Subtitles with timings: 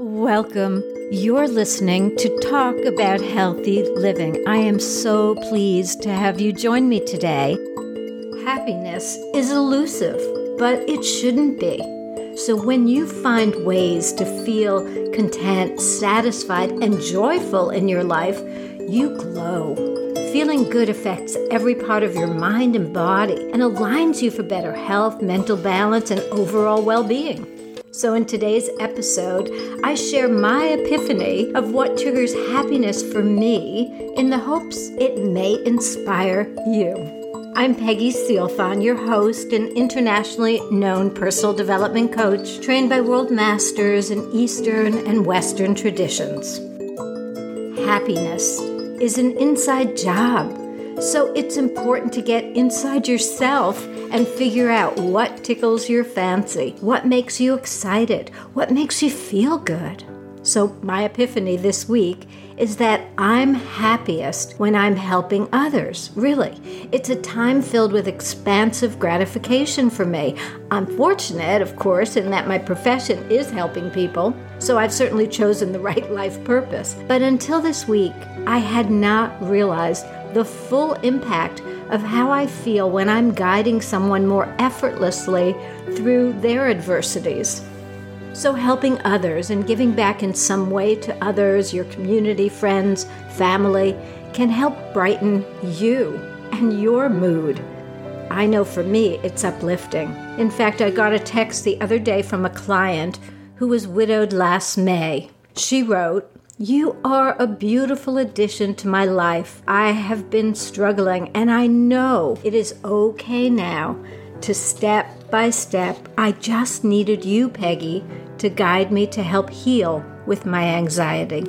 [0.00, 0.84] Welcome.
[1.10, 4.46] You're listening to Talk About Healthy Living.
[4.46, 7.58] I am so pleased to have you join me today.
[8.44, 10.20] Happiness is elusive,
[10.56, 11.78] but it shouldn't be.
[12.36, 18.38] So when you find ways to feel content, satisfied, and joyful in your life,
[18.88, 19.74] you glow.
[20.32, 24.76] Feeling good affects every part of your mind and body and aligns you for better
[24.76, 27.57] health, mental balance, and overall well being.
[27.98, 29.50] So, in today's episode,
[29.82, 35.60] I share my epiphany of what triggers happiness for me in the hopes it may
[35.66, 36.94] inspire you.
[37.56, 44.12] I'm Peggy Sealfon, your host and internationally known personal development coach, trained by world masters
[44.12, 46.58] in Eastern and Western traditions.
[47.84, 48.60] Happiness
[49.00, 50.56] is an inside job
[51.00, 57.06] so it's important to get inside yourself and figure out what tickles your fancy, what
[57.06, 60.04] makes you excited, what makes you feel good.
[60.42, 62.26] So, my epiphany this week
[62.56, 66.10] is that I'm happiest when I'm helping others.
[66.16, 66.58] Really.
[66.90, 70.36] It's a time filled with expansive gratification for me.
[70.70, 75.70] I'm fortunate, of course, in that my profession is helping people, so I've certainly chosen
[75.72, 76.96] the right life purpose.
[77.06, 78.14] But until this week,
[78.46, 84.26] I had not realized the full impact of how I feel when I'm guiding someone
[84.26, 85.56] more effortlessly
[85.96, 87.62] through their adversities.
[88.34, 93.96] So, helping others and giving back in some way to others, your community, friends, family,
[94.32, 96.20] can help brighten you
[96.52, 97.60] and your mood.
[98.30, 100.14] I know for me, it's uplifting.
[100.38, 103.18] In fact, I got a text the other day from a client
[103.56, 105.30] who was widowed last May.
[105.56, 106.30] She wrote,
[106.60, 109.62] you are a beautiful addition to my life.
[109.68, 113.96] I have been struggling, and I know it is okay now
[114.40, 116.08] to step by step.
[116.18, 118.04] I just needed you, Peggy,
[118.38, 121.44] to guide me to help heal with my anxiety.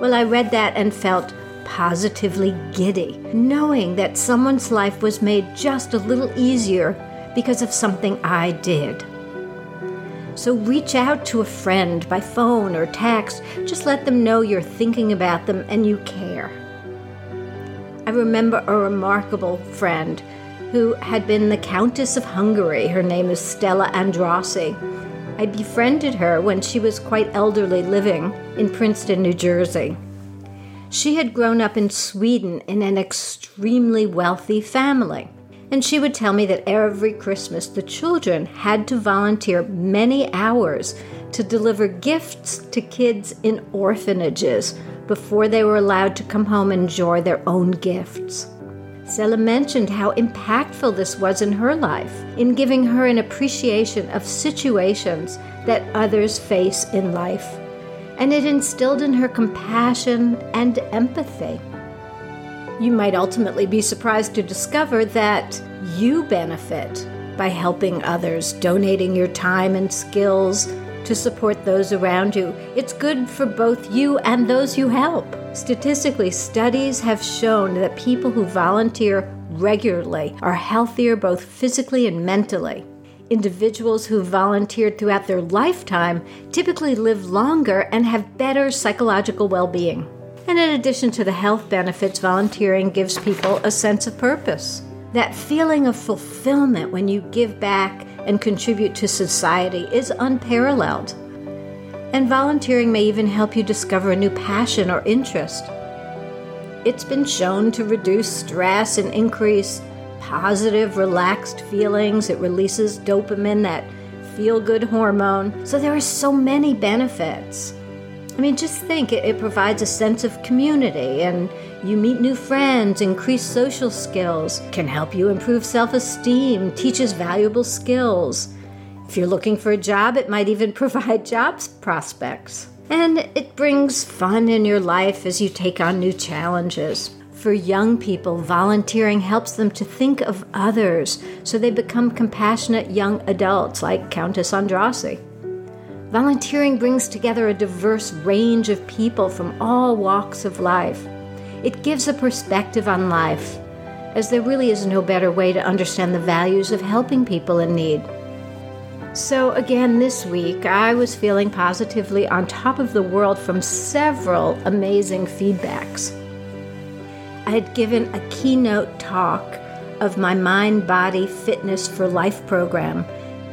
[0.00, 1.34] Well, I read that and felt
[1.66, 6.94] positively giddy, knowing that someone's life was made just a little easier
[7.34, 9.04] because of something I did.
[10.36, 13.42] So reach out to a friend by phone or text.
[13.64, 16.50] Just let them know you're thinking about them and you care.
[18.06, 20.20] I remember a remarkable friend
[20.72, 22.86] who had been the Countess of Hungary.
[22.86, 24.76] Her name is Stella Andrassy.
[25.38, 29.96] I befriended her when she was quite elderly living in Princeton, New Jersey.
[30.90, 35.30] She had grown up in Sweden in an extremely wealthy family.
[35.70, 40.94] And she would tell me that every Christmas the children had to volunteer many hours
[41.32, 46.82] to deliver gifts to kids in orphanages before they were allowed to come home and
[46.82, 48.48] enjoy their own gifts.
[49.04, 54.24] Stella mentioned how impactful this was in her life, in giving her an appreciation of
[54.24, 57.46] situations that others face in life.
[58.18, 61.60] And it instilled in her compassion and empathy.
[62.78, 65.62] You might ultimately be surprised to discover that
[65.96, 70.72] you benefit by helping others, donating your time and skills
[71.04, 72.48] to support those around you.
[72.74, 75.26] It's good for both you and those you help.
[75.54, 82.84] Statistically, studies have shown that people who volunteer regularly are healthier both physically and mentally.
[83.30, 90.06] Individuals who volunteered throughout their lifetime typically live longer and have better psychological well being.
[90.48, 94.82] And in addition to the health benefits, volunteering gives people a sense of purpose.
[95.12, 101.14] That feeling of fulfillment when you give back and contribute to society is unparalleled.
[102.12, 105.64] And volunteering may even help you discover a new passion or interest.
[106.84, 109.82] It's been shown to reduce stress and increase
[110.20, 112.30] positive, relaxed feelings.
[112.30, 113.84] It releases dopamine, that
[114.36, 115.66] feel good hormone.
[115.66, 117.72] So there are so many benefits.
[118.36, 121.48] I mean, just think it, it, provides a sense of community and
[121.82, 127.64] you meet new friends, increase social skills, can help you improve self esteem, teaches valuable
[127.64, 128.52] skills.
[129.08, 132.68] If you're looking for a job, it might even provide jobs prospects.
[132.90, 137.10] And it brings fun in your life as you take on new challenges.
[137.32, 143.22] For young people, volunteering helps them to think of others so they become compassionate young
[143.28, 145.25] adults like Countess Andrassy.
[146.10, 151.04] Volunteering brings together a diverse range of people from all walks of life.
[151.64, 153.58] It gives a perspective on life,
[154.14, 157.74] as there really is no better way to understand the values of helping people in
[157.74, 158.04] need.
[159.14, 164.54] So, again, this week I was feeling positively on top of the world from several
[164.64, 166.12] amazing feedbacks.
[167.46, 169.58] I had given a keynote talk
[170.00, 173.04] of my Mind Body Fitness for Life program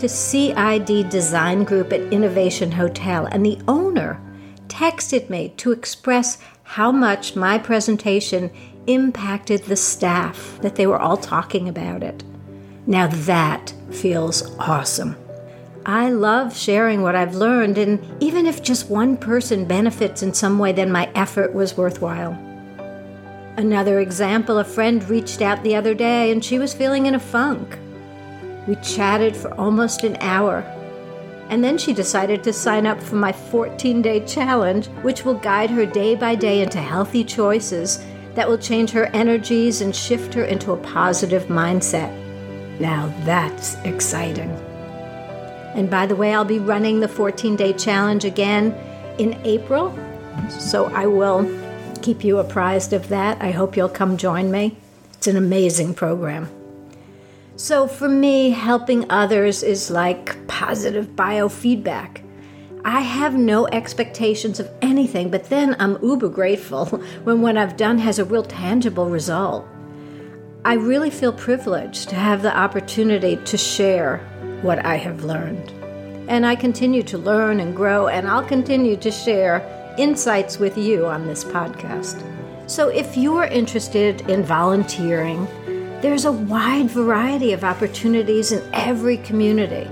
[0.04, 4.20] to CID Design Group at Innovation Hotel, and the owner
[4.68, 8.52] texted me to express how much my presentation
[8.86, 12.22] impacted the staff, that they were all talking about it.
[12.86, 15.16] Now that feels awesome.
[15.86, 20.60] I love sharing what I've learned, and even if just one person benefits in some
[20.60, 22.34] way, then my effort was worthwhile.
[23.56, 27.22] Another example a friend reached out the other day and she was feeling in a
[27.22, 27.80] funk.
[28.68, 30.60] We chatted for almost an hour,
[31.50, 35.70] and then she decided to sign up for my 14 day challenge, which will guide
[35.70, 38.04] her day by day into healthy choices
[38.36, 42.12] that will change her energies and shift her into a positive mindset.
[42.80, 44.50] Now that's exciting.
[45.76, 48.74] And by the way, I'll be running the 14 day challenge again
[49.18, 49.98] in April.
[50.50, 51.48] So I will
[52.02, 53.42] keep you apprised of that.
[53.42, 54.78] I hope you'll come join me.
[55.14, 56.50] It's an amazing program.
[57.56, 62.22] So for me, helping others is like positive biofeedback.
[62.84, 66.86] I have no expectations of anything, but then I'm uber grateful
[67.24, 69.68] when what I've done has a real tangible result.
[70.66, 74.18] I really feel privileged to have the opportunity to share
[74.62, 75.72] what I have learned.
[76.30, 79.62] And I continue to learn and grow, and I'll continue to share
[79.98, 82.24] insights with you on this podcast.
[82.66, 85.48] So if you're interested in volunteering,
[86.04, 89.86] there's a wide variety of opportunities in every community.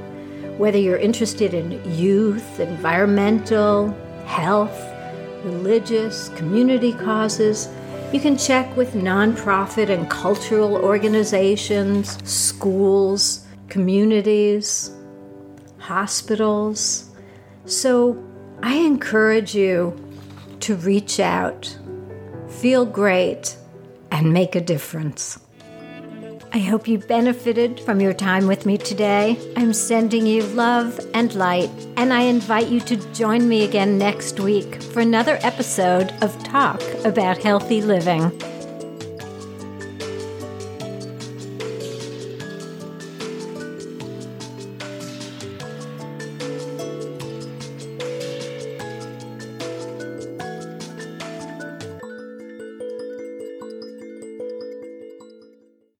[0.57, 4.77] Whether you're interested in youth, environmental, health,
[5.45, 7.69] religious, community causes,
[8.11, 14.91] you can check with nonprofit and cultural organizations, schools, communities,
[15.77, 17.09] hospitals.
[17.63, 18.21] So
[18.61, 19.97] I encourage you
[20.59, 21.73] to reach out,
[22.49, 23.55] feel great,
[24.11, 25.39] and make a difference.
[26.53, 29.37] I hope you benefited from your time with me today.
[29.55, 34.37] I'm sending you love and light, and I invite you to join me again next
[34.37, 38.37] week for another episode of Talk About Healthy Living.